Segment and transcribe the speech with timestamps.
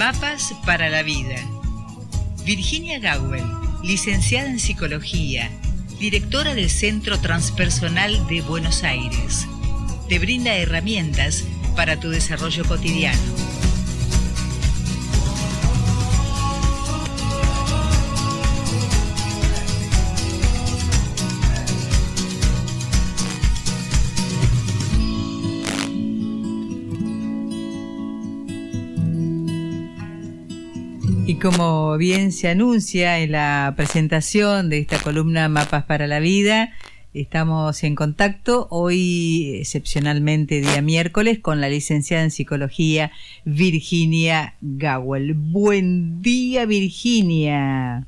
[0.00, 1.36] Mapas para la vida.
[2.46, 3.44] Virginia Gawel,
[3.82, 5.50] licenciada en psicología,
[5.98, 9.46] directora del Centro Transpersonal de Buenos Aires.
[10.08, 11.44] Te brinda herramientas
[11.76, 13.49] para tu desarrollo cotidiano.
[31.40, 36.72] Como bien se anuncia en la presentación de esta columna Mapas para la Vida,
[37.14, 43.10] estamos en contacto hoy, excepcionalmente día miércoles, con la licenciada en psicología
[43.44, 45.32] Virginia Gawel.
[45.34, 48.06] Buen día, Virginia.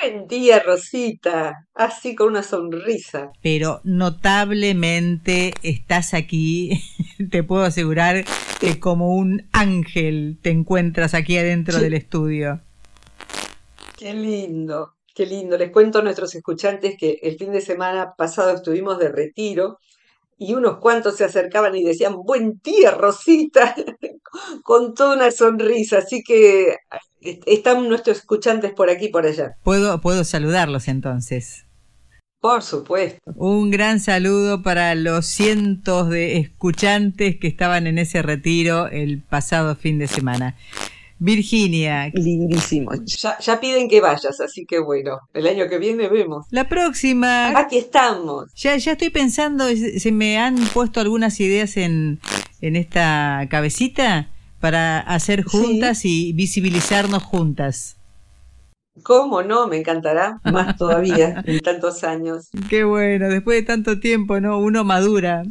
[0.00, 1.68] Buen día, Rosita.
[1.72, 3.30] Así con una sonrisa.
[3.40, 6.82] Pero notablemente estás aquí,
[7.30, 8.24] te puedo asegurar
[8.58, 12.60] que como un ángel te encuentras aquí adentro del estudio.
[13.96, 15.56] Qué lindo, qué lindo.
[15.56, 19.78] Les cuento a nuestros escuchantes que el fin de semana pasado estuvimos de retiro
[20.36, 23.76] y unos cuantos se acercaban y decían, buen día, Rosita,
[24.64, 25.98] con toda una sonrisa.
[25.98, 26.78] Así que
[27.46, 29.56] están nuestros escuchantes por aquí y por allá.
[29.62, 31.64] ¿Puedo, puedo saludarlos entonces.
[32.44, 33.18] Por supuesto.
[33.36, 39.74] Un gran saludo para los cientos de escuchantes que estaban en ese retiro el pasado
[39.76, 40.54] fin de semana.
[41.18, 42.10] Virginia.
[42.12, 42.90] Lindísimo.
[43.40, 46.44] Ya, piden que vayas, así que bueno, el año que viene vemos.
[46.50, 47.58] La próxima.
[47.58, 48.52] Aquí estamos.
[48.54, 52.20] Ya, ya estoy pensando, se me han puesto algunas ideas en,
[52.60, 54.33] en esta cabecita
[54.64, 57.98] para hacer juntas y visibilizarnos juntas.
[59.02, 59.66] ¿Cómo no?
[59.66, 60.40] Me encantará.
[60.42, 62.48] Más todavía, en tantos años.
[62.70, 64.58] Qué bueno, después de tanto tiempo, ¿no?
[64.58, 65.42] Uno madura.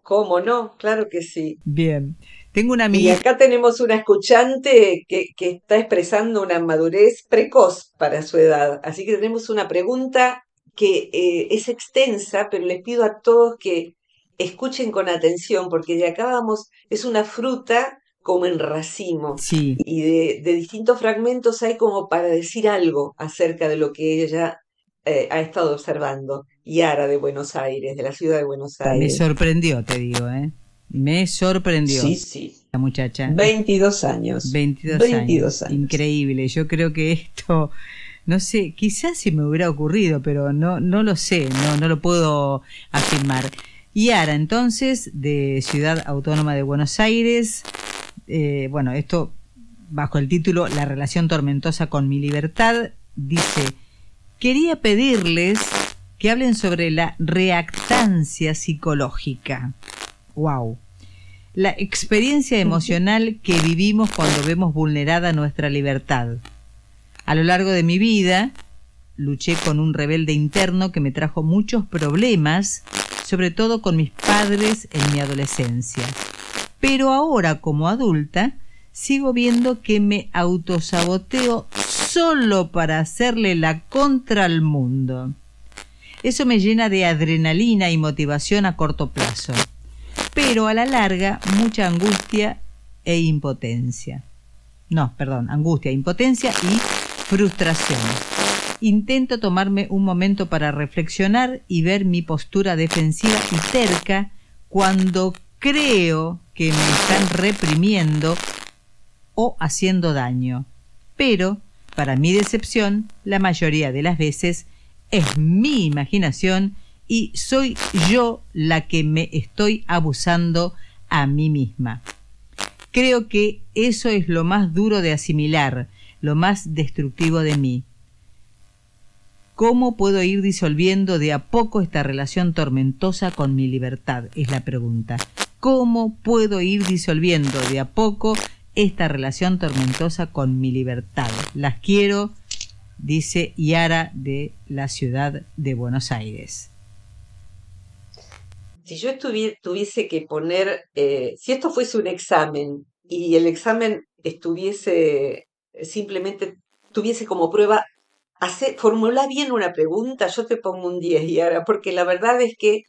[0.00, 0.78] ¿Cómo no?
[0.78, 1.58] Claro que sí.
[1.66, 2.16] Bien.
[2.52, 3.12] Tengo una amiga.
[3.12, 8.80] Y acá tenemos una escuchante que, que está expresando una madurez precoz para su edad.
[8.82, 10.42] Así que tenemos una pregunta
[10.74, 13.92] que eh, es extensa, pero les pido a todos que
[14.44, 19.36] escuchen con atención, porque de acá vamos, es una fruta como en racimo.
[19.38, 19.76] Sí.
[19.84, 20.02] Y
[20.42, 24.60] de, distintos fragmentos hay como para decir algo acerca de lo que ella
[25.04, 26.46] eh, ha estado observando.
[26.64, 29.12] Yara de Buenos Aires, de la ciudad de Buenos Aires.
[29.12, 30.52] Me sorprendió, te digo, ¿eh?
[30.88, 32.02] Me sorprendió.
[32.02, 32.56] Sí, sí.
[32.72, 33.30] La muchacha.
[33.32, 34.52] 22 años.
[34.52, 35.64] 22, años.
[35.70, 36.46] Increíble.
[36.48, 37.70] Yo creo que esto,
[38.26, 42.00] no sé, quizás si me hubiera ocurrido, pero no, no lo sé, no, no lo
[42.00, 43.50] puedo afirmar.
[43.94, 47.64] Yara, entonces, de Ciudad Autónoma de Buenos Aires,
[48.28, 49.32] eh, bueno, esto
[49.90, 53.62] bajo el título La relación tormentosa con mi libertad, dice,
[54.38, 55.58] quería pedirles
[56.18, 59.72] que hablen sobre la reactancia psicológica.
[60.36, 60.78] ¡Wow!
[61.54, 66.36] La experiencia emocional que vivimos cuando vemos vulnerada nuestra libertad.
[67.26, 68.52] A lo largo de mi vida,
[69.16, 72.84] luché con un rebelde interno que me trajo muchos problemas
[73.30, 76.02] sobre todo con mis padres en mi adolescencia.
[76.80, 78.54] Pero ahora como adulta
[78.90, 85.32] sigo viendo que me autosaboteo solo para hacerle la contra al mundo.
[86.24, 89.52] Eso me llena de adrenalina y motivación a corto plazo,
[90.34, 92.58] pero a la larga mucha angustia
[93.04, 94.24] e impotencia.
[94.88, 96.78] No, perdón, angustia, impotencia y
[97.28, 98.39] frustración
[98.80, 104.32] intento tomarme un momento para reflexionar y ver mi postura defensiva y terca
[104.68, 108.36] cuando creo que me están reprimiendo
[109.34, 110.64] o haciendo daño.
[111.16, 111.58] Pero,
[111.94, 114.66] para mi decepción, la mayoría de las veces
[115.10, 116.76] es mi imaginación
[117.06, 117.76] y soy
[118.08, 120.74] yo la que me estoy abusando
[121.08, 122.02] a mí misma.
[122.92, 125.88] Creo que eso es lo más duro de asimilar,
[126.20, 127.84] lo más destructivo de mí.
[129.60, 134.30] ¿Cómo puedo ir disolviendo de a poco esta relación tormentosa con mi libertad?
[134.34, 135.18] Es la pregunta.
[135.58, 138.32] ¿Cómo puedo ir disolviendo de a poco
[138.74, 141.28] esta relación tormentosa con mi libertad?
[141.52, 142.32] Las quiero,
[142.96, 146.70] dice Yara de la ciudad de Buenos Aires.
[148.84, 155.48] Si yo tuviese que poner, eh, si esto fuese un examen y el examen estuviese
[155.82, 156.56] simplemente
[156.92, 157.84] tuviese como prueba
[158.40, 162.56] hace, formula bien una pregunta, yo te pongo un 10, y porque la verdad es
[162.58, 162.82] que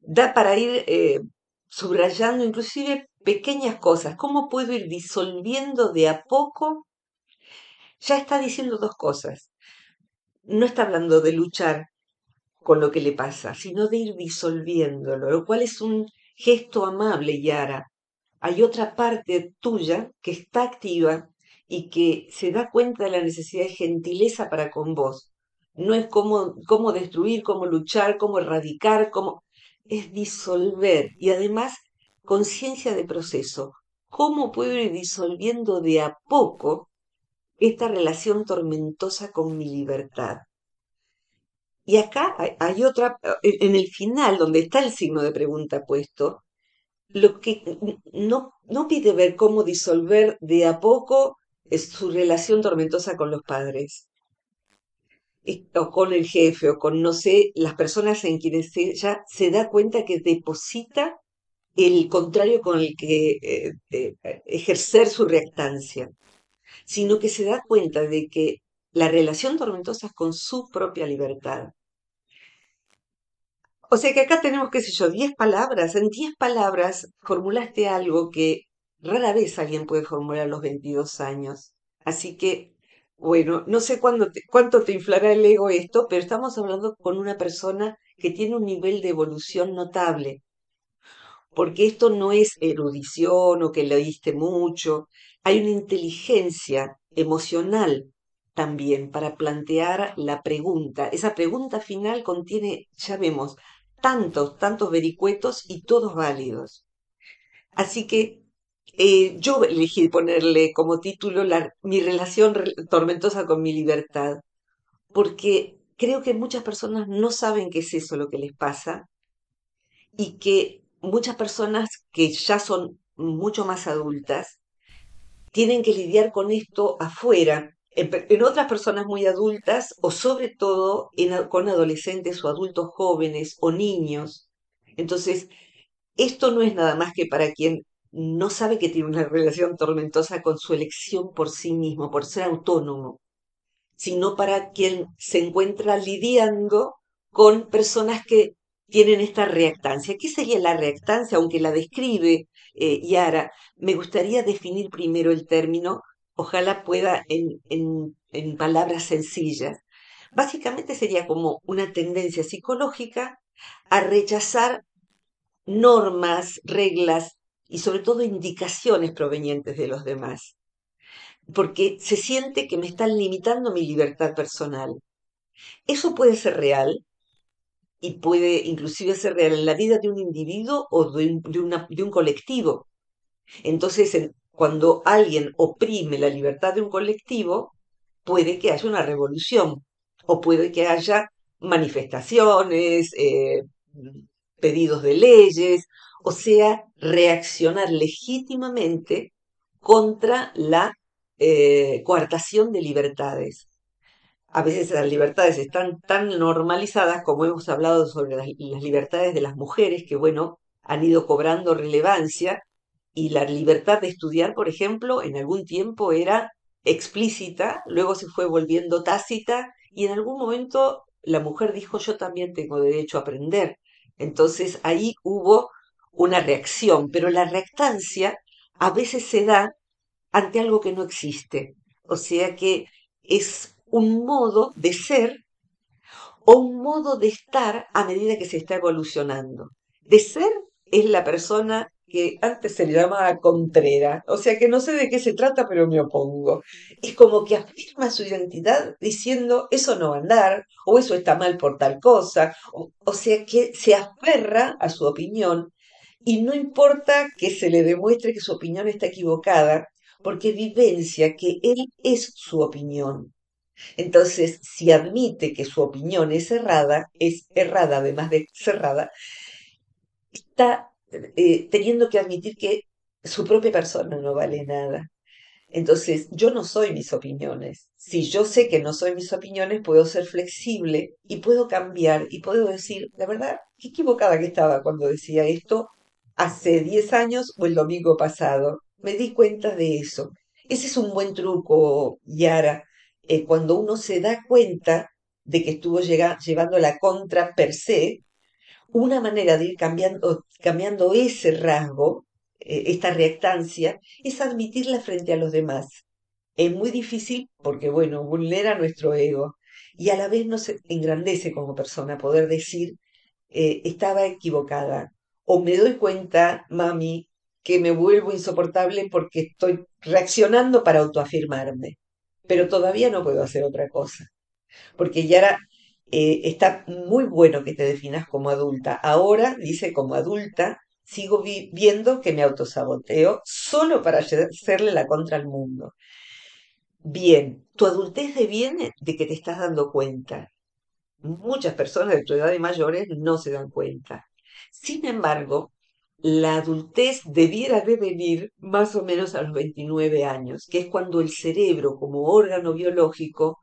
[0.00, 1.20] da para ir eh,
[1.68, 4.16] subrayando inclusive pequeñas cosas.
[4.16, 6.86] ¿Cómo puedo ir disolviendo de a poco?
[8.00, 9.50] Ya está diciendo dos cosas.
[10.44, 11.86] No está hablando de luchar
[12.62, 16.06] con lo que le pasa, sino de ir disolviéndolo, lo cual es un
[16.36, 17.86] gesto amable, Yara,
[18.40, 21.28] hay otra parte tuya que está activa
[21.68, 25.32] y que se da cuenta de la necesidad de gentileza para con vos.
[25.74, 29.42] No es cómo, cómo destruir, cómo luchar, cómo erradicar, cómo...
[29.84, 31.74] Es disolver y además
[32.24, 33.72] conciencia de proceso.
[34.08, 36.88] ¿Cómo puedo ir disolviendo de a poco
[37.58, 40.36] esta relación tormentosa con mi libertad?
[41.84, 46.42] Y acá hay otra, en el final, donde está el signo de pregunta puesto,
[47.08, 47.78] lo que
[48.12, 51.38] no, no pide ver cómo disolver de a poco
[51.78, 54.08] su relación tormentosa con los padres,
[55.74, 59.68] o con el jefe, o con, no sé, las personas en quienes ella se da
[59.68, 61.16] cuenta que deposita
[61.76, 64.14] el contrario con el que eh, eh,
[64.46, 66.10] ejercer su reactancia,
[66.86, 68.58] sino que se da cuenta de que
[68.92, 71.70] la relación tormentosa es con su propia libertad.
[73.90, 75.94] O sea que acá tenemos, qué sé yo, 10 palabras.
[75.96, 78.62] En 10 palabras formulaste algo que
[79.02, 81.74] rara vez alguien puede formular los 22 años.
[82.04, 82.74] Así que,
[83.16, 87.96] bueno, no sé cuánto te inflará el ego esto, pero estamos hablando con una persona
[88.18, 90.42] que tiene un nivel de evolución notable
[91.54, 95.08] porque esto no es erudición o que leíste mucho,
[95.42, 98.10] hay una inteligencia emocional
[98.54, 101.08] también para plantear la pregunta.
[101.08, 103.56] Esa pregunta final contiene, ya vemos,
[104.00, 106.84] tantos, tantos vericuetos y todos válidos.
[107.72, 108.41] Así que
[108.92, 111.44] eh, yo elegí ponerle como título
[111.82, 112.54] mi relación
[112.90, 114.40] tormentosa con mi libertad,
[115.12, 119.08] porque creo que muchas personas no saben qué es eso lo que les pasa
[120.16, 124.58] y que muchas personas que ya son mucho más adultas
[125.52, 131.10] tienen que lidiar con esto afuera, en, otras personas muy adultas o sobre todo
[131.50, 134.48] con adolescentes o adultos jóvenes o niños.
[134.96, 135.48] Entonces,
[136.16, 140.42] esto no es nada más que para quien no sabe que tiene una relación tormentosa
[140.42, 143.20] con su elección por sí mismo, por ser autónomo,
[143.96, 146.96] sino para quien se encuentra lidiando
[147.30, 148.54] con personas que
[148.88, 150.16] tienen esta reactancia.
[150.18, 151.38] ¿Qué sería la reactancia?
[151.38, 156.02] Aunque la describe eh, Yara, me gustaría definir primero el término,
[156.34, 157.60] ojalá pueda en,
[158.30, 159.78] en palabras sencillas.
[160.32, 163.38] Básicamente sería como una tendencia psicológica
[163.88, 164.84] a rechazar
[165.66, 167.38] normas, reglas
[167.72, 170.56] y sobre todo indicaciones provenientes de los demás,
[171.54, 174.90] porque se siente que me están limitando mi libertad personal.
[175.86, 177.02] Eso puede ser real,
[178.02, 181.40] y puede inclusive ser real en la vida de un individuo o de
[182.02, 182.88] un, colectivo.
[183.64, 187.72] Entonces, cuando alguien oprime la libertad de un colectivo,
[188.24, 189.84] puede que haya una revolución
[190.26, 191.28] o puede que haya
[191.60, 193.62] manifestaciones, eh,
[194.60, 195.86] pedidos de leyes,
[196.24, 199.32] o sea, reaccionar legítimamente
[199.80, 200.92] contra la
[201.38, 203.68] eh, coartación de libertades
[204.52, 209.56] a veces las libertades están tan normalizadas como hemos hablado sobre las, libertades de las
[209.56, 212.62] mujeres, que bueno, han ido cobrando relevancia
[213.14, 216.50] y la libertad de estudiar, por ejemplo, en algún tiempo era
[216.84, 222.52] explícita, luego se fue volviendo tácita y en algún momento la mujer dijo yo también
[222.52, 223.78] tengo derecho a aprender.
[224.18, 225.70] Entonces ahí hubo
[226.12, 228.38] una reacción, pero la reactancia
[228.78, 229.74] a veces se da
[230.30, 231.74] ante algo que no existe.
[232.04, 232.86] O sea que
[233.22, 235.44] es un modo de ser
[236.44, 239.70] o un modo de estar a medida que se está evolucionando.
[240.00, 240.50] De ser
[240.86, 245.08] es la persona que antes se le llamaba contrera, o sea que no sé de
[245.08, 246.62] qué se trata, pero me opongo.
[247.00, 251.36] Es como que afirma su identidad diciendo eso no va a andar, o eso está
[251.36, 255.72] mal por tal cosa, o, o sea que se aferra a su opinión
[256.24, 259.88] y no importa que se le demuestre que su opinión está equivocada,
[260.22, 263.34] porque vivencia que él es su opinión.
[263.96, 269.10] Entonces, si admite que su opinión es errada, es errada además de cerrada,
[270.32, 272.82] está eh, teniendo que admitir que
[273.24, 275.08] su propia persona no vale nada.
[275.70, 277.88] Entonces, yo no soy mis opiniones.
[277.96, 282.40] Si yo sé que no soy mis opiniones, puedo ser flexible y puedo cambiar y
[282.42, 285.88] puedo decir, la verdad, qué equivocada que estaba cuando decía esto
[286.44, 288.80] hace 10 años o el domingo pasado.
[288.98, 290.30] Me di cuenta de eso.
[290.68, 292.84] Ese es un buen truco, Yara,
[293.22, 295.10] eh, cuando uno se da cuenta
[295.44, 298.20] de que estuvo llevando la contra per se,
[298.92, 302.26] una manera de ir cambiando, ese rasgo,
[302.60, 306.04] eh, esta reactancia, es admitirla frente a los demás.
[306.56, 309.56] Es muy difícil porque, bueno, vulnera nuestro ego
[309.96, 312.94] y a la vez nos engrandece como persona poder decir,
[313.48, 315.12] eh, estaba equivocada.
[315.44, 317.28] O me doy cuenta, mami,
[317.62, 321.98] que me vuelvo insoportable porque estoy reaccionando para autoafirmarme.
[322.46, 324.26] Pero todavía no puedo hacer otra cosa.
[324.96, 325.58] Porque Yara
[326.10, 328.94] eh, está muy bueno que te definas como adulta.
[328.94, 335.46] Ahora, dice como adulta, sigo viendo que me autosaboteo solo para hacerle la contra al
[335.46, 335.94] mundo.
[337.04, 340.52] Bien, tu adultez deviene de que te estás dando cuenta.
[341.22, 344.26] Muchas personas de tu edad y mayores no se dan cuenta.
[344.70, 345.72] Sin embargo,
[346.18, 351.20] la adultez debiera de venir más o menos a los 29 años, que es cuando
[351.20, 353.58] el cerebro como órgano biológico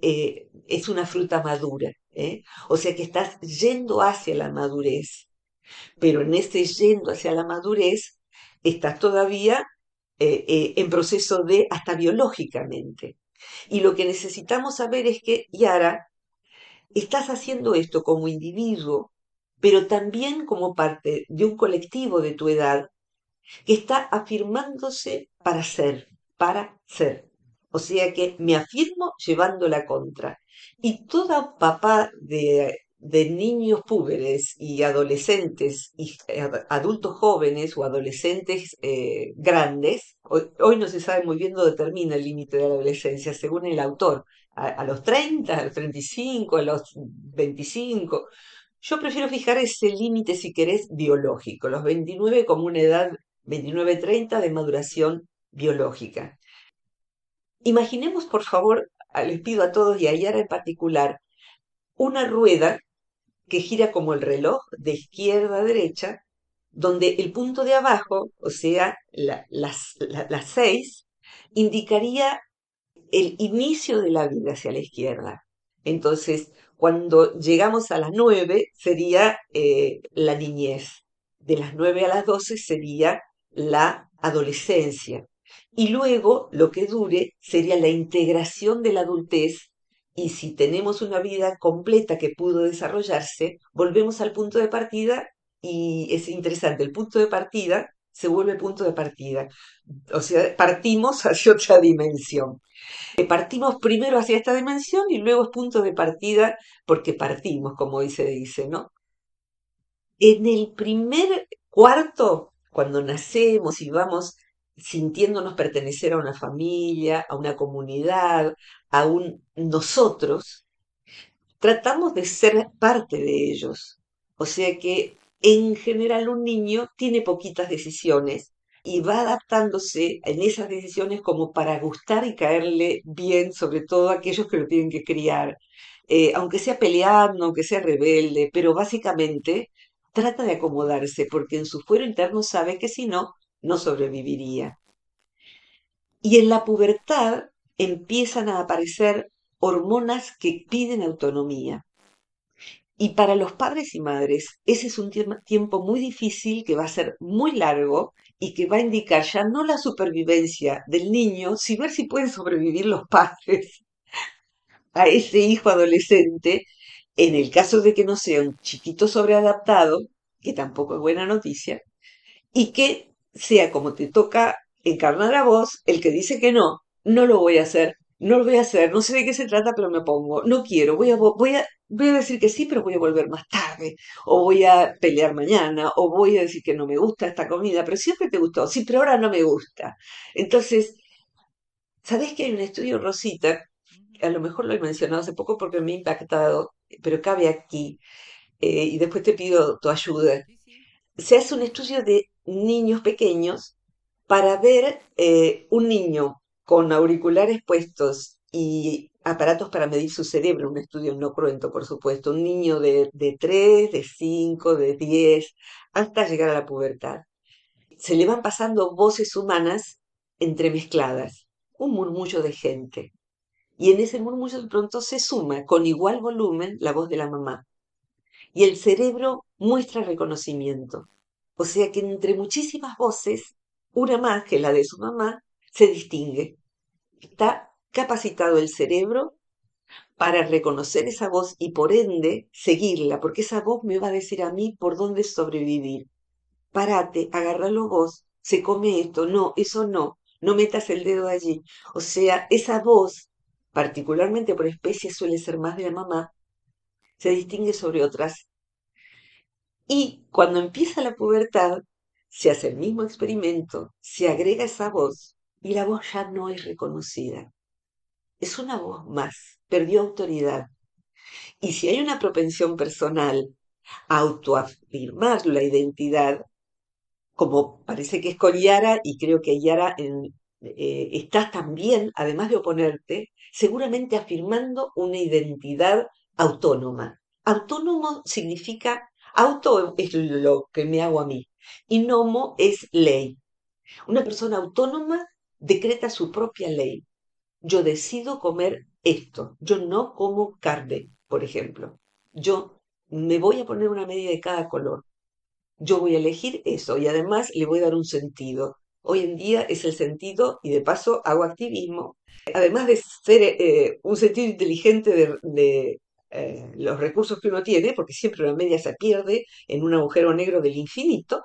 [0.00, 1.92] eh, es una fruta madura.
[2.12, 2.42] ¿eh?
[2.68, 5.28] O sea que estás yendo hacia la madurez.
[6.00, 8.18] Pero en este yendo hacia la madurez,
[8.62, 9.66] estás todavía
[10.18, 13.16] eh, en proceso de, hasta biológicamente.
[13.68, 16.06] Y lo que necesitamos saber es que, Yara,
[16.94, 19.12] estás haciendo esto como individuo,
[19.60, 22.88] pero también como parte de un colectivo de tu edad
[23.64, 27.28] que está afirmándose para ser, para ser.
[27.72, 30.38] O sea que me afirmo llevando la contra.
[30.80, 36.16] Y toda papá de, niños púberes y adolescentes y
[36.68, 42.24] adultos jóvenes o adolescentes eh, grandes, hoy, no se sabe muy bien dónde termina el
[42.24, 44.24] límite de la adolescencia, según el autor,
[44.54, 48.26] a, a los 30, a los 35, a los 25,
[48.80, 53.10] yo prefiero fijar ese límite, si querés, biológico, los 29 como una edad
[53.44, 56.38] 29-30 de maduración biológica.
[57.62, 61.20] Imaginemos, por favor, les pido a todos y a Yara en particular,
[61.94, 62.78] una rueda
[63.48, 66.20] que gira como el reloj de izquierda a derecha,
[66.70, 71.06] donde el punto de abajo, o sea, las, las seis,
[71.52, 72.40] indicaría
[73.12, 75.42] el inicio de la vida hacia la izquierda.
[75.84, 81.04] Entonces, cuando llegamos a las nueve sería eh, la niñez.
[81.38, 83.20] De las nueve a las doce sería
[83.50, 85.26] la adolescencia.
[85.72, 89.70] Y luego lo que dure sería la integración de la adultez.
[90.14, 95.28] Y si tenemos una vida completa que pudo desarrollarse, volvemos al punto de partida
[95.60, 99.48] y es interesante, el punto de partida se vuelve punto de partida.
[100.12, 102.60] O sea, partimos hacia otra dimensión.
[103.16, 107.98] Eh, partimos primero hacia esta dimensión y luego es punto de partida porque partimos, como
[107.98, 108.92] hoy se dice, ¿no?
[110.18, 114.36] En el primer cuarto, cuando nacemos y vamos
[114.76, 118.54] sintiéndonos pertenecer a una familia, a una comunidad,
[118.90, 120.66] a un nosotros,
[121.58, 124.00] tratamos de ser parte de ellos.
[124.36, 130.68] O sea que en general un niño tiene poquitas decisiones y va adaptándose en esas
[130.68, 135.04] decisiones como para gustar y caerle bien, sobre todo a aquellos que lo tienen que
[135.04, 135.58] criar,
[136.08, 139.70] eh, aunque sea peleando, aunque sea rebelde, pero básicamente
[140.12, 144.78] trata de acomodarse porque en su fuero interno sabe que si no, no sobreviviría.
[146.22, 147.44] Y en la pubertad
[147.78, 151.86] empiezan a aparecer hormonas que piden autonomía.
[153.04, 156.88] Y para los padres y madres, ese es un tiempo muy difícil que va a
[156.88, 161.82] ser muy largo y que va a indicar ya no la supervivencia del niño, sino
[161.84, 163.82] ver si pueden sobrevivir los padres
[164.94, 166.66] a ese hijo adolescente,
[167.16, 170.00] en el caso de que no sea un chiquito sobreadaptado,
[170.40, 171.80] que tampoco es buena noticia,
[172.52, 177.26] y que sea como te toca encarnar a vos, el que dice que no, no
[177.26, 179.72] lo voy a hacer, no lo voy a hacer, no sé de qué se trata,
[179.74, 182.82] pero me pongo, no quiero, voy a, voy a, voy a decir que sí, pero
[182.82, 183.96] voy a volver más tarde,
[184.26, 187.84] o voy a pelear mañana, o voy a decir que no me gusta esta comida,
[187.84, 189.96] pero siempre te gustó, sí, pero ahora no me gusta.
[190.34, 190.96] Entonces,
[192.02, 193.64] ¿sabés que hay un estudio, Rosita?
[194.22, 196.72] A lo mejor lo he mencionado hace poco porque me ha impactado,
[197.02, 197.98] pero cabe aquí,
[198.60, 200.44] eh, y después te pido tu ayuda.
[201.18, 203.76] Se hace un estudio de niños pequeños
[204.26, 210.78] para ver eh, un niño con auriculares puestos y aparatos para medir su cerebro, un
[210.78, 215.54] estudio no cruento, por supuesto, un niño de, de 3, de 5, de 10,
[215.92, 217.20] hasta llegar a la pubertad.
[217.98, 220.00] Se le van pasando voces humanas
[220.38, 221.46] entremezcladas,
[221.78, 223.12] un murmullo de gente.
[223.76, 227.30] Y en ese murmullo de pronto se suma con igual volumen la voz de la
[227.30, 227.66] mamá.
[228.52, 231.08] Y el cerebro muestra reconocimiento.
[231.56, 233.54] O sea que entre muchísimas voces,
[233.92, 236.60] una más que la de su mamá, se distingue
[237.20, 239.34] está capacitado el cerebro
[240.16, 244.42] para reconocer esa voz y por ende seguirla, porque esa voz me va a decir
[244.42, 246.08] a mí por dónde sobrevivir.
[246.72, 251.62] Párate, agárralo vos, se come esto, no, eso no, no metas el dedo allí.
[251.94, 253.28] O sea, esa voz,
[253.72, 256.32] particularmente por especie, suele ser más de la mamá,
[257.18, 258.46] se distingue sobre otras.
[259.88, 261.82] Y cuando empieza la pubertad,
[262.28, 266.64] se hace el mismo experimento, se agrega esa voz y la voz ya no es
[266.64, 267.52] reconocida.
[268.38, 270.66] Es una voz más, perdió autoridad.
[271.60, 273.54] Y si hay una propensión personal
[274.08, 276.42] a autoafirmar la identidad,
[277.34, 282.50] como parece que es con Yara, y creo que Yara en, eh, estás también, además
[282.50, 287.20] de oponerte, seguramente afirmando una identidad autónoma.
[287.44, 291.48] Autónomo significa, auto es lo que me hago a mí,
[291.88, 293.38] y nomo es ley.
[294.06, 295.26] Una persona autónoma
[295.60, 297.04] decreta su propia ley.
[297.60, 301.98] Yo decido comer esto, yo no como carne, por ejemplo.
[302.32, 305.04] Yo me voy a poner una media de cada color.
[305.78, 308.76] Yo voy a elegir eso y además le voy a dar un sentido.
[309.02, 312.16] Hoy en día es el sentido y de paso hago activismo.
[312.54, 316.00] Además de ser eh, un sentido inteligente de,
[316.30, 320.34] eh, los recursos que uno tiene, porque siempre una media se pierde en un agujero
[320.34, 321.42] negro del infinito,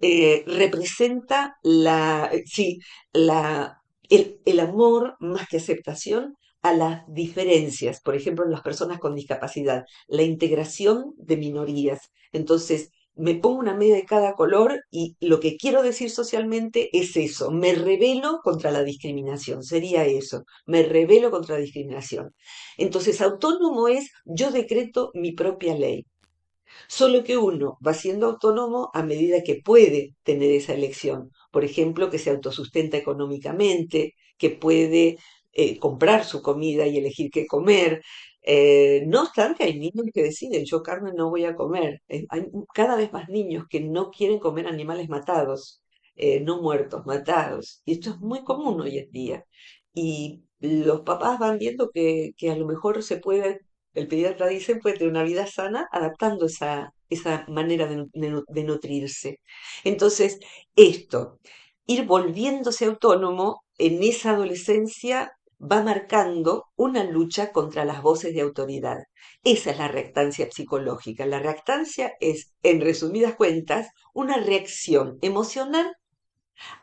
[0.00, 2.78] eh, representa la, sí,
[3.12, 8.98] la, el, el, amor más que aceptación a las diferencias, por ejemplo, en las personas
[8.98, 12.10] con discapacidad, la integración de minorías.
[12.32, 17.16] Entonces, me pongo una media de cada color y lo que quiero decir socialmente es
[17.16, 22.34] eso, me revelo contra la discriminación, sería eso, me revelo contra la discriminación.
[22.76, 26.06] Entonces, autónomo es yo decreto mi propia ley.
[26.88, 31.30] Solo que uno va siendo autónomo a medida que puede tener esa elección.
[31.50, 35.18] Por ejemplo, que se autosustenta económicamente, que puede
[35.52, 38.02] eh, comprar su comida y elegir qué comer,
[38.42, 42.02] eh, no obstante, hay niños que deciden, yo carne no voy a comer.
[42.08, 45.82] Eh, hay cada vez más niños que no quieren comer animales matados,
[46.42, 47.82] no muertos, matados.
[47.84, 49.44] Y esto es muy común hoy en día.
[49.94, 53.60] Y los papás van viendo que, que a lo mejor se puede,
[53.96, 59.40] el pediatra dice, puede tener una vida sana adaptando esa, esa manera de, de nutrirse.
[59.84, 60.38] Entonces,
[60.76, 61.38] esto,
[61.86, 68.98] ir volviéndose autónomo en esa adolescencia va marcando una lucha contra las voces de autoridad.
[69.42, 71.26] Esa es la reactancia psicológica.
[71.26, 75.94] La reactancia es, en resumidas cuentas, una reacción emocional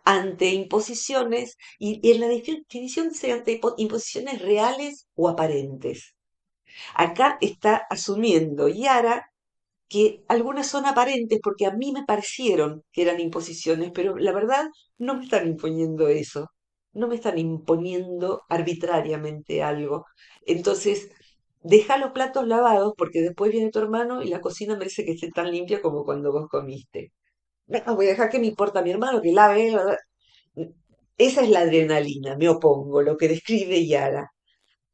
[0.04, 6.13] ante imposiciones y, en la definición dice ante imposiciones reales o aparentes.
[6.96, 9.26] Acá está asumiendo Yara
[9.90, 14.66] que algunas son aparentes porque a mí me parecieron que eran imposiciones, pero la verdad
[14.98, 16.50] no me están imponiendo eso
[16.94, 20.06] no me están imponiendo arbitrariamente algo.
[20.46, 21.10] Entonces,
[21.64, 25.32] deja los platos lavados porque después viene tu hermano y la cocina merece que esté
[25.32, 27.12] tan limpia como cuando vos comiste.
[27.68, 29.74] No, voy a dejar que me importa a mi hermano, que lave.
[31.18, 34.32] Esa es la adrenalina, me opongo, lo que describe Yara.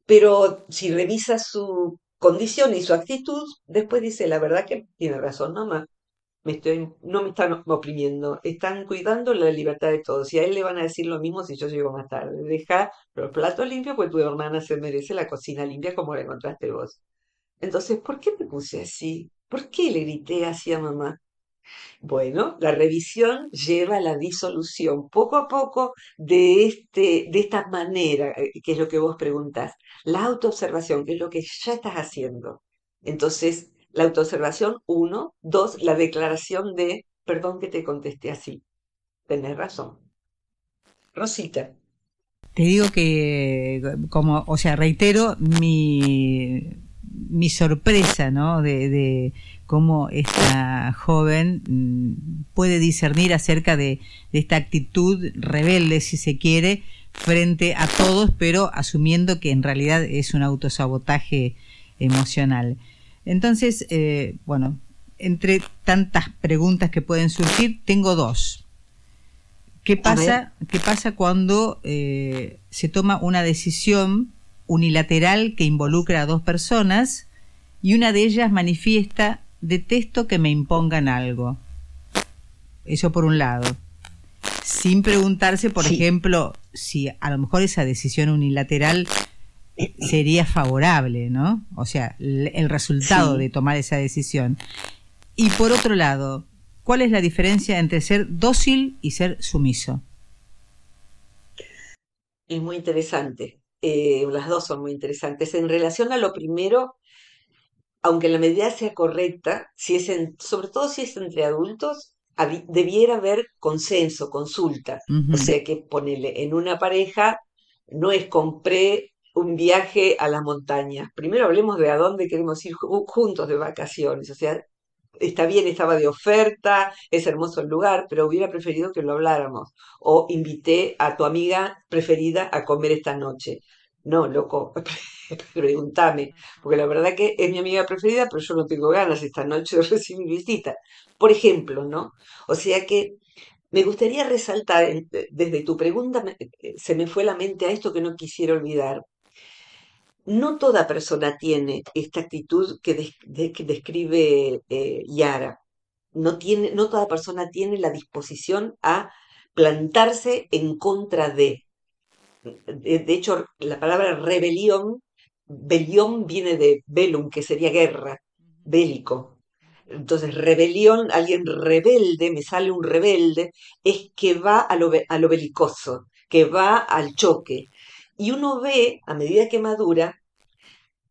[0.10, 5.54] Pero si revisa su condición y su actitud, después dice, la verdad que tiene razón,
[5.54, 5.86] mamá
[6.46, 10.34] estoy, no me están oprimiendo, están cuidando la libertad de todos.
[10.34, 12.44] Y a él le van a decir lo mismo si yo llego más tarde.
[12.44, 16.72] Deja los platos limpios, pues tu hermana se merece la cocina limpia como la encontraste
[16.72, 17.02] vos.
[17.62, 19.32] Entonces, ¿por qué me puse así?
[19.50, 21.20] ¿Por qué le grité así a mamá?
[22.02, 28.32] Bueno, la revisión lleva a la disolución poco a poco de, este, de esta manera,
[28.38, 29.74] eh, que es lo que vos preguntás.
[30.04, 32.62] La autoobservación, que es lo que ya estás haciendo.
[33.02, 35.34] Entonces, la autoobservación, uno.
[35.42, 38.64] Dos, la declaración de, perdón que te contesté así.
[39.28, 40.00] Tenés razón.
[41.14, 41.74] Rosita.
[42.54, 46.78] Te digo que, como, o sea, reitero mi,
[47.30, 48.62] mi sorpresa, ¿no?
[48.62, 49.34] De
[49.70, 54.00] cómo esta joven mm, puede discernir acerca de,
[54.34, 60.04] de esta actitud rebelde, si se quiere, frente a todos, pero asumiendo que en realidad
[60.04, 61.56] es un autosabotaje
[62.00, 62.78] emocional.
[63.26, 64.80] Entonces, eh, bueno,
[65.20, 68.66] entre tantas preguntas que pueden surgir, tengo dos.
[69.84, 74.32] ¿Qué pasa, ¿qué pasa cuando eh, se toma una decisión
[74.66, 77.28] unilateral que involucra a dos personas
[77.84, 81.58] y una de ellas manifiesta detesto que me impongan algo?
[82.86, 83.76] Eso por un lado.
[84.64, 89.08] Sin preguntarse, por ejemplo, si a lo mejor esa decisión unilateral
[90.00, 91.66] sería favorable, ¿no?
[91.76, 94.58] O sea, el resultado de tomar esa decisión.
[95.36, 96.46] Y por otro lado,
[96.84, 100.02] ¿cuál es la diferencia entre ser dócil y ser sumiso?
[102.48, 103.60] Es muy interesante.
[103.82, 105.54] Eh, las dos son muy interesantes.
[105.54, 106.96] En relación a lo primero,
[108.02, 112.14] aunque la medida sea correcta, si es sobre todo si es entre adultos,
[112.68, 115.00] debiera haber consenso, consulta.
[115.34, 117.40] O sea que ponerle en una pareja
[117.88, 121.10] no es compré un viaje a las montañas.
[121.16, 124.30] Primero hablemos de a dónde queremos ir juntos de vacaciones.
[124.30, 124.62] O sea,
[125.20, 129.74] está bien, estaba de oferta, es hermoso el lugar, pero hubiera preferido que lo habláramos.
[130.00, 133.60] O invité a tu amiga preferida a comer esta noche.
[134.04, 134.74] No, loco,
[135.54, 136.34] pregúntame,
[136.64, 139.78] porque la verdad que es mi amiga preferida, pero yo no tengo ganas esta noche
[139.78, 140.76] de recibir visita.
[141.18, 142.14] Por ejemplo, ¿no?
[142.48, 143.16] O sea que
[143.72, 144.88] me gustaría resaltar,
[145.32, 149.04] desde tu pregunta eh, se me fue la mente a esto que no quisiera olvidar.
[150.26, 152.94] No toda persona tiene esta actitud que,
[153.66, 155.60] describe eh, Yara.
[156.14, 159.12] No, tiene, no toda persona tiene la disposición a
[159.54, 161.66] plantarse en contra de.
[162.42, 165.02] De, hecho, la palabra rebelión,
[165.46, 168.18] belión viene de velum, que sería guerra,
[168.64, 169.40] bélico.
[169.88, 173.52] Entonces, rebelión, alguien rebelde, me sale un rebelde,
[173.84, 177.66] es que va a lo, a lo belicoso, que va al choque.
[178.18, 180.22] Y uno ve, a medida que madura,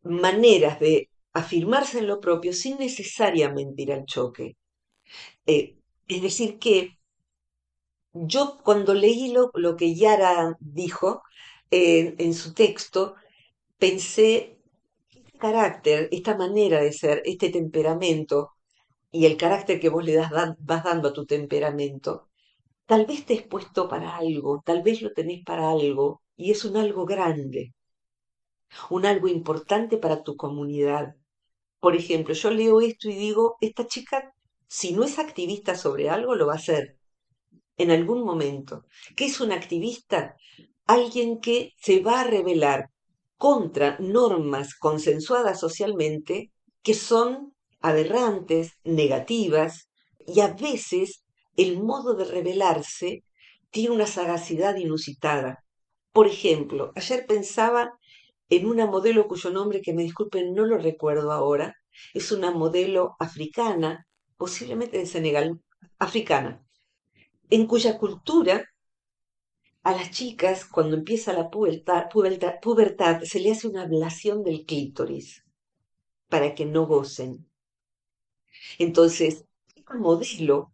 [0.03, 4.55] maneras de afirmarse en lo propio sin necesariamente ir al choque.
[5.45, 5.75] Eh,
[6.07, 6.98] es decir, que
[8.13, 11.23] yo cuando leí lo, lo que Yara dijo
[11.71, 13.15] eh, en su texto,
[13.77, 14.59] pensé,
[15.09, 18.51] este carácter, esta manera de ser, este temperamento
[19.11, 22.29] y el carácter que vos le das, vas dando a tu temperamento,
[22.85, 26.65] tal vez te es puesto para algo, tal vez lo tenés para algo, y es
[26.65, 27.73] un algo grande
[28.89, 31.15] un algo importante para tu comunidad.
[31.79, 34.33] Por ejemplo, yo leo esto y digo, esta chica,
[34.67, 36.98] si no es activista sobre algo, lo va a hacer
[37.79, 38.85] en algún momento.
[39.15, 40.35] ¿Qué es un activista?
[40.85, 42.89] Alguien que se va a rebelar
[43.37, 46.51] contra normas consensuadas socialmente
[46.83, 49.89] que son aberrantes, negativas,
[50.27, 51.23] y a veces
[51.55, 53.23] el modo de rebelarse
[53.71, 55.63] tiene una sagacidad inusitada.
[56.11, 57.93] Por ejemplo, ayer pensaba
[58.49, 61.75] en una modelo cuyo nombre, que me disculpen, no lo recuerdo ahora,
[62.13, 64.05] es una modelo africana,
[64.37, 65.61] posiblemente de Senegal,
[65.97, 66.61] africana,
[67.49, 68.65] en cuya cultura
[69.83, 75.43] a las chicas, cuando empieza la pubertad, se le hace una ablación del clítoris
[76.27, 77.49] para que no gocen.
[78.77, 80.73] Entonces, esta modelo,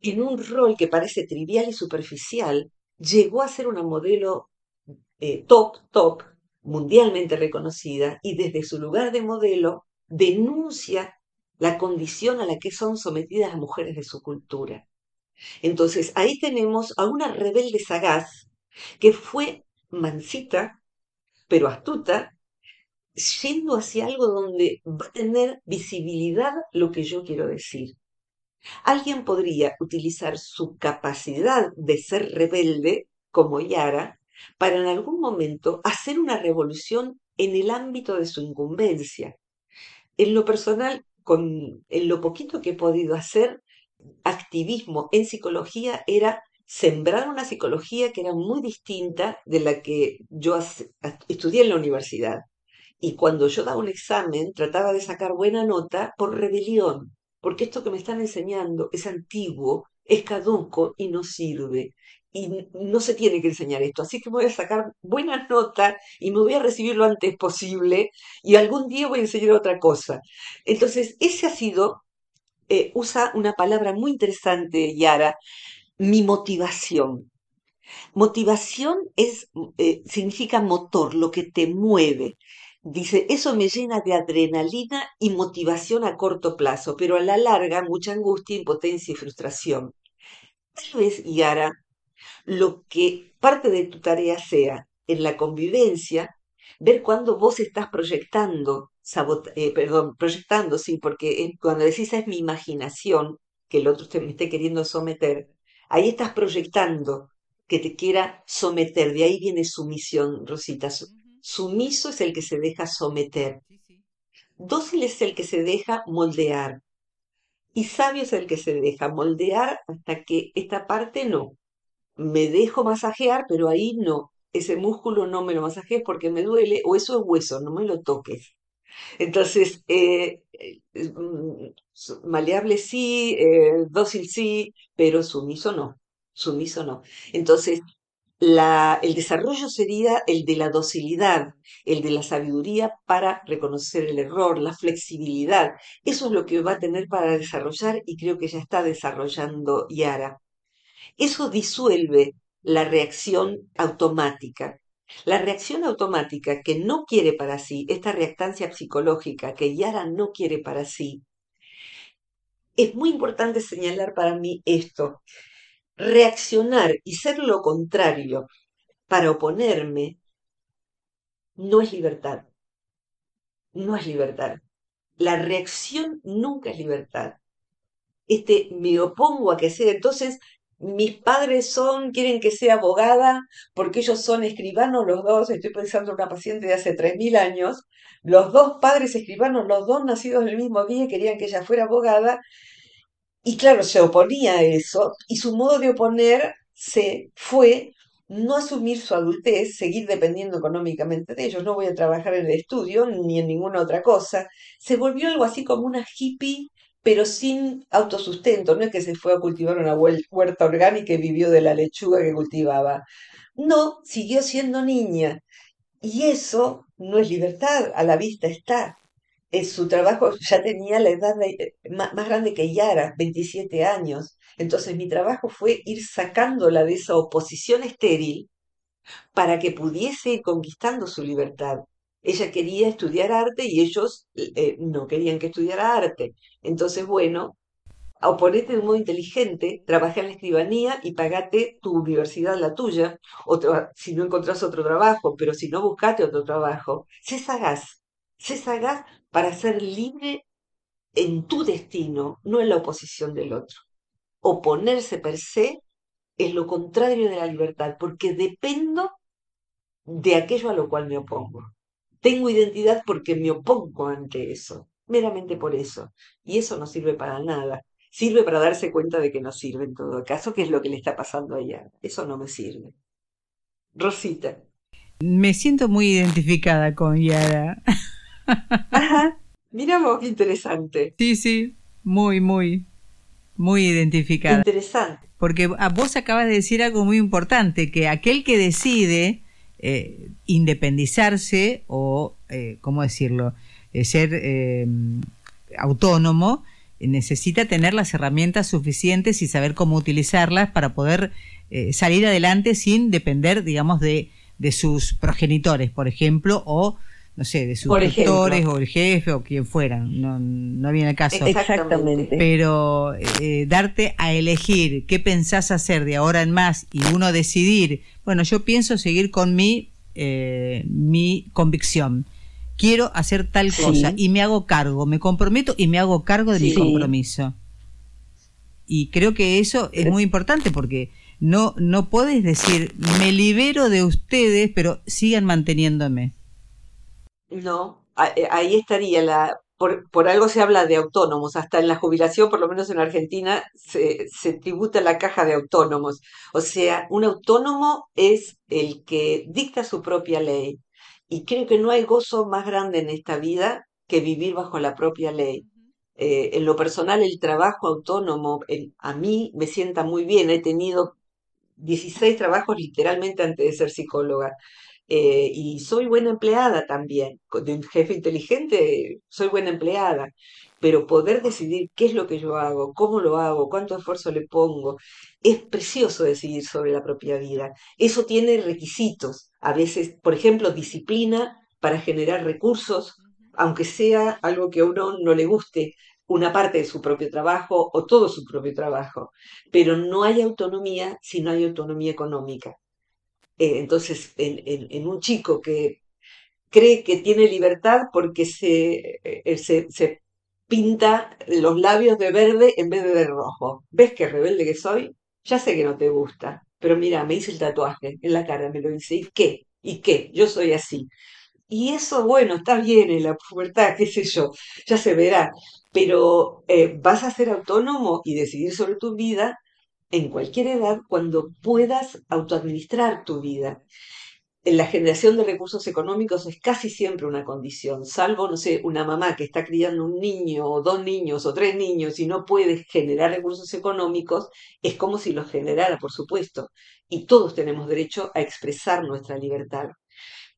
[0.00, 4.50] en un rol que parece trivial y superficial, llegó a ser una modelo
[5.18, 6.22] eh, top, top,
[6.62, 11.14] mundialmente reconocida y desde su lugar de modelo denuncia
[11.58, 14.86] la condición a la que son sometidas las mujeres de su cultura.
[15.62, 18.48] Entonces ahí tenemos a una rebelde sagaz
[18.98, 20.80] que fue mansita,
[21.48, 22.36] pero astuta,
[23.42, 27.96] yendo hacia algo donde va a tener visibilidad lo que yo quiero decir.
[28.84, 34.18] Alguien podría utilizar su capacidad de ser rebelde, como Yara,
[34.58, 39.36] para en algún momento hacer una revolución en el ámbito de su incumbencia.
[40.16, 43.62] En lo personal, con, en lo poquito que he podido hacer,
[44.24, 50.58] activismo en psicología era sembrar una psicología que era muy distinta de la que yo
[51.28, 52.40] estudié en la universidad.
[53.00, 57.84] Y cuando yo daba un examen, trataba de sacar buena nota por rebelión, porque esto
[57.84, 61.94] que me están enseñando es antiguo, es caduco y no sirve
[62.34, 66.32] y no se tiene que enseñar esto, así que voy a sacar buenas notas y
[66.32, 68.10] me voy a recibir lo antes posible
[68.42, 70.20] y algún día voy a enseñar otra cosa.
[70.64, 72.02] Entonces, ese ha sido,
[72.68, 75.36] eh, usa una palabra muy interesante, Yara,
[75.98, 77.30] mi motivación.
[78.14, 82.36] Motivación es, eh, significa motor, lo que te mueve.
[82.82, 87.82] Dice, eso me llena de adrenalina y motivación a corto plazo, pero a la larga
[87.82, 89.92] mucha angustia, impotencia y frustración.
[90.74, 91.72] Tal vez, Yara,
[92.44, 96.36] lo que parte de tu tarea sea en la convivencia,
[96.80, 98.90] ver cuando vos estás proyectando,
[99.56, 103.38] eh, perdón, proyectando, sí, porque cuando decís es mi imaginación,
[103.68, 105.48] que el otro te, me esté queriendo someter,
[105.88, 107.28] ahí estás proyectando
[107.66, 110.88] que te quiera someter, de ahí viene sumisión, Rosita.
[111.40, 113.60] Sumiso es el que se deja someter.
[114.56, 116.80] Dócil es el que se deja moldear.
[117.74, 121.56] Y sabio es el que se deja moldear hasta que esta parte no
[122.16, 124.30] me dejo masajear, pero ahí no.
[124.52, 127.84] Ese músculo no me lo masajees porque me duele, o eso es hueso, no me
[127.84, 128.54] lo toques.
[129.18, 131.12] Entonces, eh, eh,
[132.24, 136.00] maleable sí, eh, dócil sí, pero sumiso no,
[136.32, 137.02] sumiso no.
[137.32, 137.80] Entonces,
[138.40, 141.54] la, el desarrollo sería el de la docilidad,
[141.84, 145.72] el de la sabiduría para reconocer el error, la flexibilidad.
[146.04, 149.86] Eso es lo que va a tener para desarrollar y creo que ya está desarrollando
[149.90, 150.40] Yara.
[151.18, 154.80] Eso disuelve la reacción automática.
[155.24, 160.58] La reacción automática que no quiere para sí, esta reactancia psicológica que Yara no quiere
[160.58, 161.22] para sí,
[162.76, 165.22] es muy importante señalar para mí esto.
[165.96, 168.48] Reaccionar y ser lo contrario
[169.08, 170.18] para oponerme
[171.56, 172.44] no es libertad.
[173.72, 174.56] No es libertad.
[175.16, 177.34] La reacción nunca es libertad.
[178.26, 179.92] Este, me opongo a que sea.
[179.92, 180.38] Entonces,
[180.78, 183.42] mis padres son, quieren que sea abogada,
[183.74, 187.84] porque ellos son escribanos los dos, estoy pensando en una paciente de hace 3.000 años,
[188.22, 192.40] los dos padres escribanos, los dos nacidos el mismo día, querían que ella fuera abogada,
[193.42, 197.92] y claro, se oponía a eso, y su modo de oponerse fue
[198.28, 202.52] no asumir su adultez, seguir dependiendo económicamente de ellos, no voy a trabajar en el
[202.52, 206.70] estudio ni en ninguna otra cosa, se volvió algo así como una hippie
[207.04, 208.76] pero sin autosustento.
[208.76, 212.22] No es que se fue a cultivar una huerta orgánica y vivió de la lechuga
[212.22, 213.04] que cultivaba.
[213.54, 215.40] No, siguió siendo niña.
[216.00, 218.96] Y eso no es libertad, a la vista está.
[219.50, 221.34] Es su trabajo ya tenía la edad
[221.90, 224.38] más, más, grande que Yara, 27 años.
[224.58, 228.50] Entonces mi trabajo fue ir sacándola de esa oposición estéril
[229.34, 231.78] para que pudiese ir conquistando su libertad.
[232.24, 236.34] Ella quería estudiar arte y ellos eh, no querían que estudiara arte.
[236.62, 237.56] Entonces, bueno,
[238.22, 243.18] oponete de un modo inteligente, trabaja en la escribanía y pagate tu universidad, la tuya,
[243.46, 243.60] o
[243.94, 247.06] si no encontrás otro trabajo, pero si no, buscate otro trabajo.
[247.22, 248.02] Sé sagaz,
[248.38, 250.46] sé sagaz para ser libre
[251.14, 253.76] en tu destino, no en la oposición del otro.
[254.40, 255.80] Oponerse per se
[256.36, 259.10] es lo contrario de la libertad, porque dependo
[260.04, 261.73] de aquello a lo cual me opongo.
[262.24, 266.10] Tengo identidad porque me opongo ante eso, meramente por eso.
[266.42, 267.82] Y eso no sirve para nada.
[268.10, 270.88] Sirve para darse cuenta de que no sirve en todo caso, que es lo que
[270.88, 271.86] le está pasando allá.
[272.00, 272.94] Eso no me sirve.
[273.92, 274.56] Rosita.
[275.20, 277.82] Me siento muy identificada con Yara.
[278.46, 279.38] Ajá.
[279.70, 281.14] Mira vos, qué interesante.
[281.18, 282.86] Sí, sí, muy, muy,
[283.54, 284.56] muy identificada.
[284.56, 285.28] Interesante.
[285.36, 289.43] Porque vos acabas de decir algo muy importante, que aquel que decide
[289.86, 293.52] eh, independizarse o, eh, ¿cómo decirlo?,
[293.92, 294.88] eh, ser
[295.76, 296.64] autónomo,
[296.98, 301.32] necesita tener las herramientas suficientes y saber cómo utilizarlas para poder
[301.92, 306.96] salir adelante sin depender, digamos, de, de, sus progenitores, por ejemplo, o
[307.36, 311.16] no sé, de sus tutores o el jefe o quien fuera, no, no viene el
[311.16, 311.44] caso.
[311.46, 312.36] Exactamente.
[312.36, 313.12] Pero
[313.66, 318.64] darte a elegir qué pensás hacer de ahora en más y uno decidir bueno, yo
[318.64, 322.26] pienso seguir con mi, eh, mi convicción.
[322.76, 326.60] Quiero hacer tal cosa y me hago cargo, me comprometo y me hago cargo de
[326.60, 327.54] mi compromiso.
[328.86, 334.02] Y creo que eso es muy importante porque no, no puedes decir, me libero de
[334.02, 336.32] ustedes, pero sigan manteniéndome.
[337.62, 342.50] No, eh, ahí estaría la, por, algo se habla de autónomos, hasta en la jubilación,
[342.50, 344.28] por lo menos en Argentina, se,
[344.62, 346.20] tributa la caja de autónomos.
[346.52, 350.78] O sea, un autónomo es el que dicta su propia ley.
[351.28, 354.94] Y creo que no hay gozo más grande en esta vida que vivir bajo la
[354.94, 355.64] propia ley.
[356.16, 358.60] Eh, en lo personal, el trabajo autónomo
[358.98, 360.50] a mí me sienta muy bien.
[360.50, 361.16] He tenido
[361.76, 364.52] 16 trabajos literalmente antes de ser psicóloga.
[365.08, 367.40] Eh, y soy buena empleada también.
[367.64, 370.28] De un jefe inteligente, soy buena empleada.
[370.80, 374.46] Pero poder decidir qué es lo que yo hago, cómo lo hago, cuánto esfuerzo le
[374.46, 374.96] pongo,
[375.42, 377.72] es precioso decidir sobre la propia vida.
[377.98, 379.50] Eso tiene requisitos.
[379.60, 383.16] A veces, por ejemplo, disciplina para generar recursos,
[383.54, 385.94] aunque sea algo que a uno no le guste,
[386.26, 389.30] una parte de su propio trabajo o todo su propio trabajo.
[389.70, 392.76] Pero no hay autonomía si no hay autonomía económica.
[393.58, 396.00] Eh, entonces, en, un chico que
[396.70, 400.22] cree que tiene libertad porque se, eh, se,
[400.66, 403.84] pinta los labios de verde en vez de de rojo.
[403.90, 405.14] ¿Ves qué rebelde que soy?
[405.44, 408.70] Ya sé que no te gusta, pero mira, me hice el tatuaje en la cara,
[408.70, 409.16] me lo hice.
[409.16, 409.66] ¿Y qué?
[409.82, 410.30] ¿Y qué?
[410.34, 411.08] Yo soy así.
[411.68, 414.52] Y eso, bueno, está bien en la pubertad, qué sé yo,
[414.86, 415.52] ya se verá.
[415.92, 419.58] Pero eh, vas a ser autónomo y decidir sobre tu vida
[420.10, 423.82] en cualquier edad cuando puedas autoadministrar tu vida.
[424.64, 429.36] La generación de recursos económicos es casi siempre una condición, salvo, no sé, una mamá
[429.36, 433.30] que está criando un niño o dos niños o tres niños y no puede generar
[433.30, 434.48] recursos económicos,
[434.80, 436.70] es como si los generara, por supuesto.
[437.08, 439.90] Y todos tenemos derecho a expresar nuestra libertad.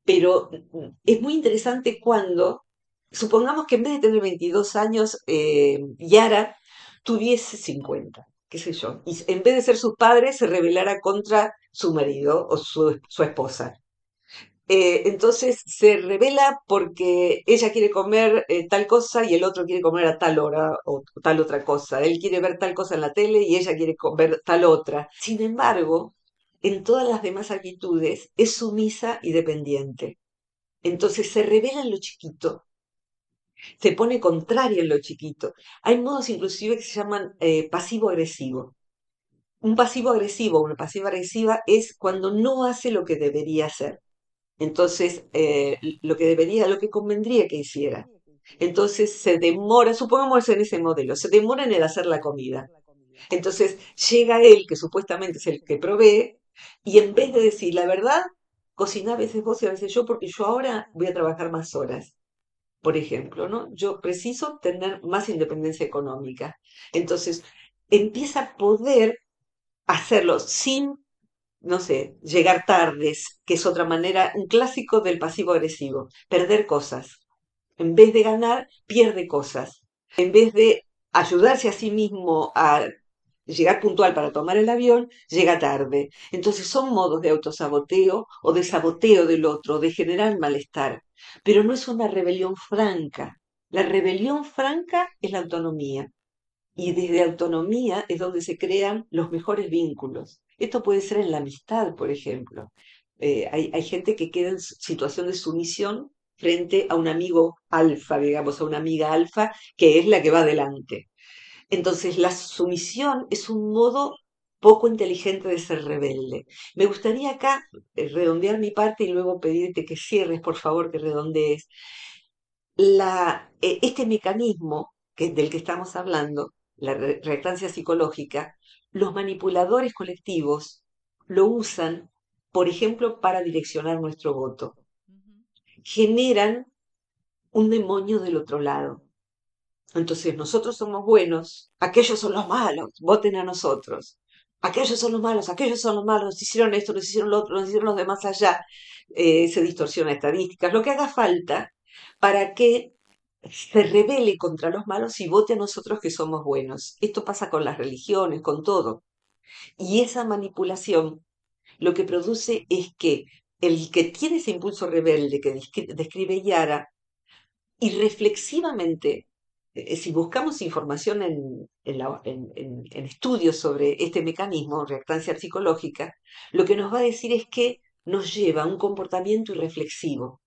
[0.04, 2.62] Pero mm, es muy interesante cuando,
[3.11, 6.56] supongamos que en vez de tener 22 años, eh, Yara
[7.02, 11.54] tuviese 50 qué sé yo, y en vez de ser sus padres se rebelara contra
[11.72, 13.74] su marido o su, su esposa.
[14.68, 19.80] eh, entonces se revela porque ella quiere comer eh, tal cosa y el otro quiere
[19.82, 22.02] comer a tal hora o tal otra cosa.
[22.02, 25.09] Él quiere ver tal cosa en la tele y ella quiere ver tal otra.
[25.20, 26.14] Sin embargo,
[26.62, 30.18] en todas las demás actitudes es sumisa y dependiente.
[30.82, 32.64] Entonces se revela en lo chiquito,
[33.79, 35.55] se pone contraria en lo chiquito.
[35.83, 38.74] Hay modos inclusive que se llaman eh, pasivo-agresivo.
[39.61, 44.00] Un pasivo-agresivo, una pasiva-agresiva es cuando no hace lo que debería hacer.
[44.59, 48.09] Entonces, eh, lo que debería, lo que convendría que hiciera.
[48.59, 52.68] Entonces se demora, supongamos en ese modelo, se demora en el hacer la comida.
[53.31, 53.79] Entonces
[54.11, 56.38] llega él, que supuestamente es el que provee,
[56.85, 58.22] y en vez de decir la verdad,
[58.74, 61.74] cocina a veces vos y a veces yo, porque yo ahora voy a trabajar más
[61.74, 62.14] horas.
[62.83, 63.69] Por ejemplo, ¿no?
[63.75, 66.57] Yo preciso tener más independencia económica.
[66.93, 67.45] Entonces,
[67.91, 69.19] empieza a poder
[69.87, 70.95] hacerlo sin,
[71.61, 77.21] no sé, llegar tardes, que es otra manera, un clásico del pasivo agresivo, perder cosas.
[77.79, 79.83] En vez de ganar, pierde cosas.
[80.17, 82.87] En vez de ayudarse a sí mismo a
[83.47, 86.11] llegar puntual para tomar el avión, llega tarde.
[86.33, 91.03] Entonces son modos de autosaboteo o de saboteo del otro, de generar malestar.
[91.42, 93.40] Pero no es una rebelión franca.
[93.70, 96.09] La rebelión franca es la autonomía.
[96.74, 100.40] Y desde autonomía es donde se crean los mejores vínculos.
[100.59, 102.72] Esto puede ser en la amistad, por ejemplo.
[103.18, 108.18] Eh, hay, hay gente que queda en situación de sumisión frente a un amigo alfa,
[108.18, 111.09] digamos, a una amiga alfa, que es la que va adelante.
[111.70, 114.16] Entonces, la sumisión es un modo
[114.61, 116.47] poco inteligente de ser rebelde.
[116.75, 117.64] Me gustaría acá
[117.95, 121.69] eh, redondear mi parte y luego pedirte que cierres, por favor, que redondees.
[122.77, 128.57] La, eh, este mecanismo que, del que estamos hablando, la reactancia psicológica,
[128.90, 130.85] los manipuladores colectivos
[131.27, 132.11] lo usan,
[132.53, 134.75] por ejemplo, para direccionar nuestro voto.
[135.83, 136.66] Generan
[137.53, 139.03] un demonio del otro lado.
[139.95, 144.19] Entonces nosotros somos buenos, aquellos son los malos, voten a nosotros.
[144.61, 147.55] Aquellos son los malos, aquellos son los malos, nos hicieron esto, nos hicieron lo otro,
[147.57, 148.64] nos hicieron los demás allá.
[149.14, 151.73] Eh, se distorsiona estadísticas, lo que haga falta
[152.19, 152.92] para que
[153.51, 156.97] se revele contra los malos y vote a nosotros que somos buenos.
[157.01, 159.05] Esto pasa con las religiones, con todo.
[159.79, 161.25] Y esa manipulación
[161.79, 163.25] lo que produce es que
[163.61, 165.61] el que tiene ese impulso rebelde que
[165.95, 166.88] describe Yara,
[167.79, 169.27] irreflexivamente
[169.97, 171.69] si buscamos información en,
[173.05, 176.15] estudios sobre este mecanismo, reactancia psicológica,
[176.53, 180.41] lo que nos va a decir es que nos lleva a un comportamiento irreflexivo.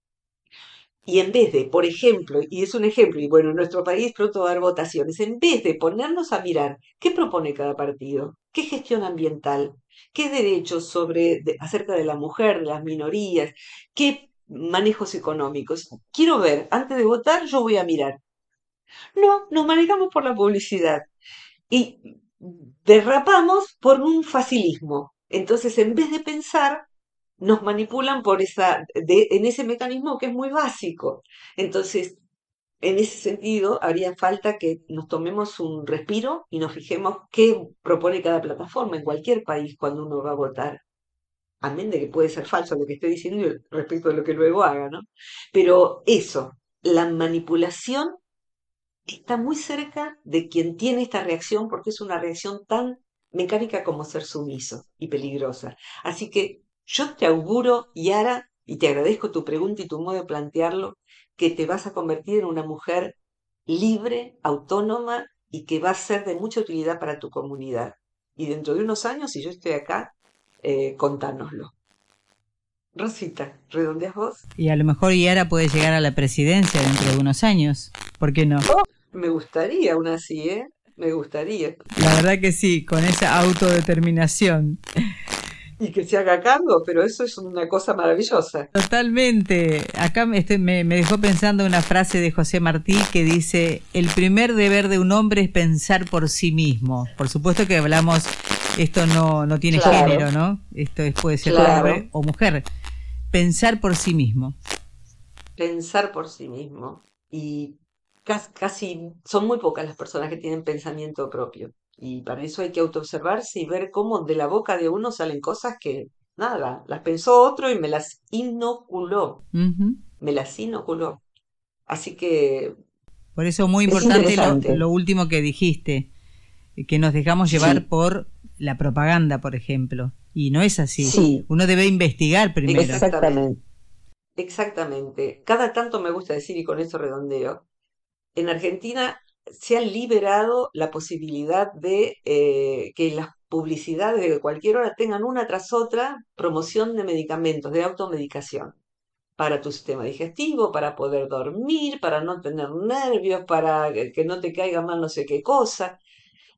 [1.06, 4.14] Y en vez de, por ejemplo, y es un ejemplo, y bueno, en nuestro país
[4.16, 8.38] pronto va a haber votaciones, en vez de ponernos a mirar qué propone cada partido,
[8.52, 9.74] qué gestión ambiental,
[10.14, 13.52] qué derechos sobre, acerca de la mujer, de las minorías,
[13.96, 18.20] qué manejos económicos, quiero ver, antes de votar yo voy a mirar
[19.16, 21.02] no, nos manejamos por la publicidad
[21.70, 22.20] y
[22.86, 25.14] derrapamos por un facilismo.
[25.30, 26.84] Entonces, en vez de pensar,
[27.38, 31.24] nos manipulan por esa, en ese mecanismo que es muy básico.
[31.56, 32.18] Entonces,
[32.82, 38.22] en ese sentido, haría falta que nos tomemos un respiro y nos fijemos qué propone
[38.22, 40.82] cada plataforma en cualquier país cuando uno va a votar.
[41.62, 44.64] Amén de que puede ser falso lo que estoy diciendo respecto a lo que luego
[44.64, 45.02] haga, ¿no?
[45.52, 48.16] Pero eso, la manipulación
[49.18, 53.00] está muy cerca de quien tiene esta reacción porque es una reacción tan
[53.32, 55.78] mecánica como ser sumiso y peligrosa.
[56.04, 60.26] Así que yo te auguro, Yara, y te agradezco tu pregunta y tu modo de
[60.26, 60.98] plantearlo,
[61.36, 63.16] que te vas a convertir en una mujer
[63.66, 67.96] libre, autónoma y que va a ser de mucha utilidad para tu comunidad.
[68.36, 70.14] Y dentro de unos años, si yo estoy acá,
[70.64, 71.74] eh, contárnoslo.
[72.96, 74.40] Rosita, ¿redondeas vos?
[74.58, 77.92] Y a lo mejor Yara puede llegar a la presidencia dentro de unos años.
[78.18, 78.60] ¿Por qué no?
[78.60, 80.68] Oh, me gustaría una así, ¿eh?
[80.96, 81.76] Me gustaría.
[82.02, 84.80] La verdad que sí, con esa autodeterminación.
[85.80, 88.68] Y que se haga cargo, pero eso es una cosa maravillosa.
[88.74, 89.86] Totalmente.
[89.98, 94.90] Acá me, me, dejó pensando una frase de José Martí que dice, el primer deber
[94.90, 97.08] de un hombre es pensar por sí mismo.
[97.18, 98.26] Por supuesto que hablamos,
[98.78, 100.60] esto no, no tiene género, ¿no?
[100.76, 102.64] Esto puede ser hombre o mujer.
[103.32, 104.56] Pensar por sí mismo.
[105.56, 107.04] Pensar por sí mismo.
[107.32, 107.78] Y
[108.54, 111.72] casi, son muy pocas las personas que tienen pensamiento propio.
[111.98, 115.42] Y para eso hay que autoobservarse y ver cómo de la boca de uno salen
[115.42, 116.08] cosas que,
[116.38, 119.44] nada, las pensó otro y me las inoculó.
[119.52, 121.22] Me las inoculó.
[121.86, 122.76] Así que...
[123.36, 124.36] Por eso muy importante
[124.76, 126.12] lo, último que dijiste,
[126.88, 130.14] que nos dejamos llevar por la propaganda, por ejemplo.
[130.34, 131.46] Y no es así.
[131.48, 132.82] Uno debe investigar primero.
[132.82, 133.62] Exactamente.
[134.36, 135.42] Exactamente.
[135.46, 137.66] Cada tanto me gusta decir, y con eso redondeo,
[138.36, 139.20] en Argentina
[139.52, 145.48] se ha liberado la posibilidad de eh, que las publicidades de cualquier hora tengan una
[145.48, 148.76] tras otra promoción de medicamentos, de automedicación,
[149.36, 154.54] para tu sistema digestivo, para poder dormir, para no tener nervios, para que no te
[154.54, 156.00] caiga mal no sé qué cosa.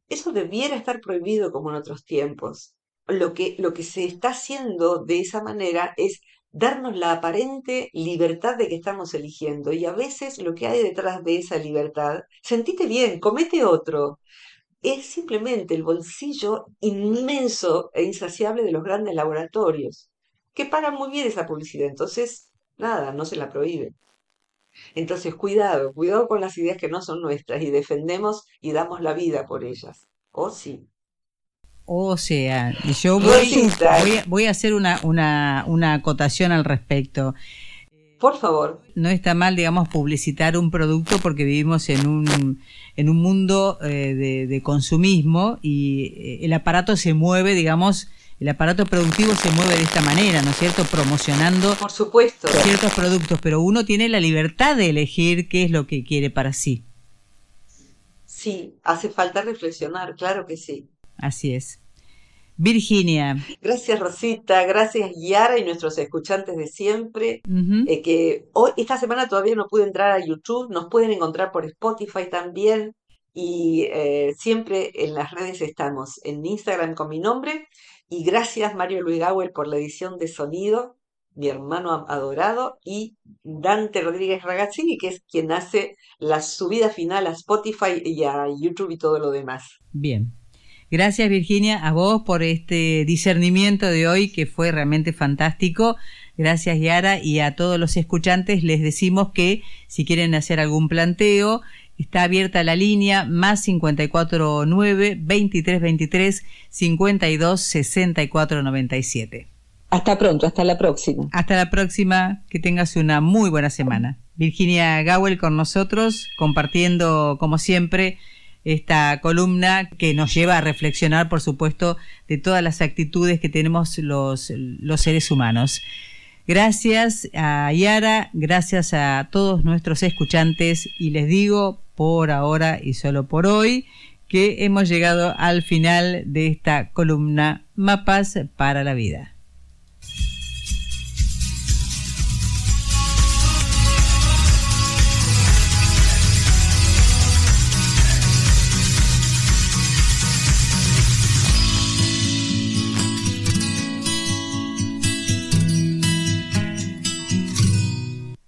[0.09, 2.75] Eso debiera estar prohibido como en otros tiempos.
[3.07, 8.57] Lo que, lo que se está haciendo de esa manera es darnos la aparente libertad
[8.57, 9.71] de que estamos eligiendo.
[9.73, 14.19] Y a veces lo que hay detrás de esa libertad, sentite bien, comete otro,
[14.81, 20.09] es simplemente el bolsillo inmenso e insaciable de los grandes laboratorios,
[20.53, 21.87] que pagan muy bien esa publicidad.
[21.87, 23.95] Entonces, nada, no se la prohíben.
[24.95, 29.13] Entonces, cuidado, cuidado con las ideas que no son nuestras y defendemos y damos la
[29.13, 30.07] vida por ellas.
[30.31, 30.87] ¿O sí?
[31.93, 33.69] O sea, yo voy,
[34.25, 37.35] voy, a, hacer una, una, una acotación al respecto.
[38.17, 38.81] Por favor.
[38.95, 42.61] No está mal, digamos, publicitar un producto porque vivimos en un,
[42.95, 48.07] en un mundo eh, de, de, consumismo y eh, el aparato se mueve, digamos,
[48.39, 50.85] el aparato productivo se mueve de esta manera, ¿no es cierto?
[50.85, 52.47] Promocionando Por supuesto.
[52.47, 56.53] ciertos productos, pero uno tiene la libertad de elegir qué es lo que quiere para
[56.53, 56.85] sí.
[58.25, 60.87] Sí, hace falta reflexionar, claro que sí.
[61.17, 61.80] Así es.
[62.57, 63.37] Virginia.
[63.61, 67.41] Gracias Rosita, gracias Yara y nuestros escuchantes de siempre,
[67.87, 71.65] eh, que hoy, esta semana todavía no pude entrar a YouTube, nos pueden encontrar por
[71.65, 72.93] Spotify también.
[73.33, 77.67] Y eh, siempre en las redes estamos, en Instagram con mi nombre.
[78.09, 80.97] Y gracias Mario Luis Gawel por la edición de sonido,
[81.33, 87.31] mi hermano adorado, y Dante Rodríguez Ragazzini, que es quien hace la subida final a
[87.31, 89.77] Spotify y a YouTube y todo lo demás.
[89.93, 90.33] Bien,
[90.91, 95.95] Gracias Virginia a vos por este discernimiento de hoy que fue realmente fantástico.
[96.37, 101.61] Gracias Yara y a todos los escuchantes les decimos que si quieren hacer algún planteo
[101.97, 109.47] está abierta la línea más 549 2323 52 64 97.
[109.91, 111.29] Hasta pronto, hasta la próxima.
[111.31, 114.17] Hasta la próxima, que tengas una muy buena semana.
[114.35, 118.17] Virginia Gawel con nosotros, compartiendo como siempre
[118.63, 121.97] esta columna que nos lleva a reflexionar, por supuesto,
[122.27, 125.81] de todas las actitudes que tenemos los, los seres humanos.
[126.47, 133.27] Gracias a Yara, gracias a todos nuestros escuchantes y les digo por ahora y solo
[133.27, 133.85] por hoy
[134.27, 139.30] que hemos llegado al final de esta columna Mapas para la Vida.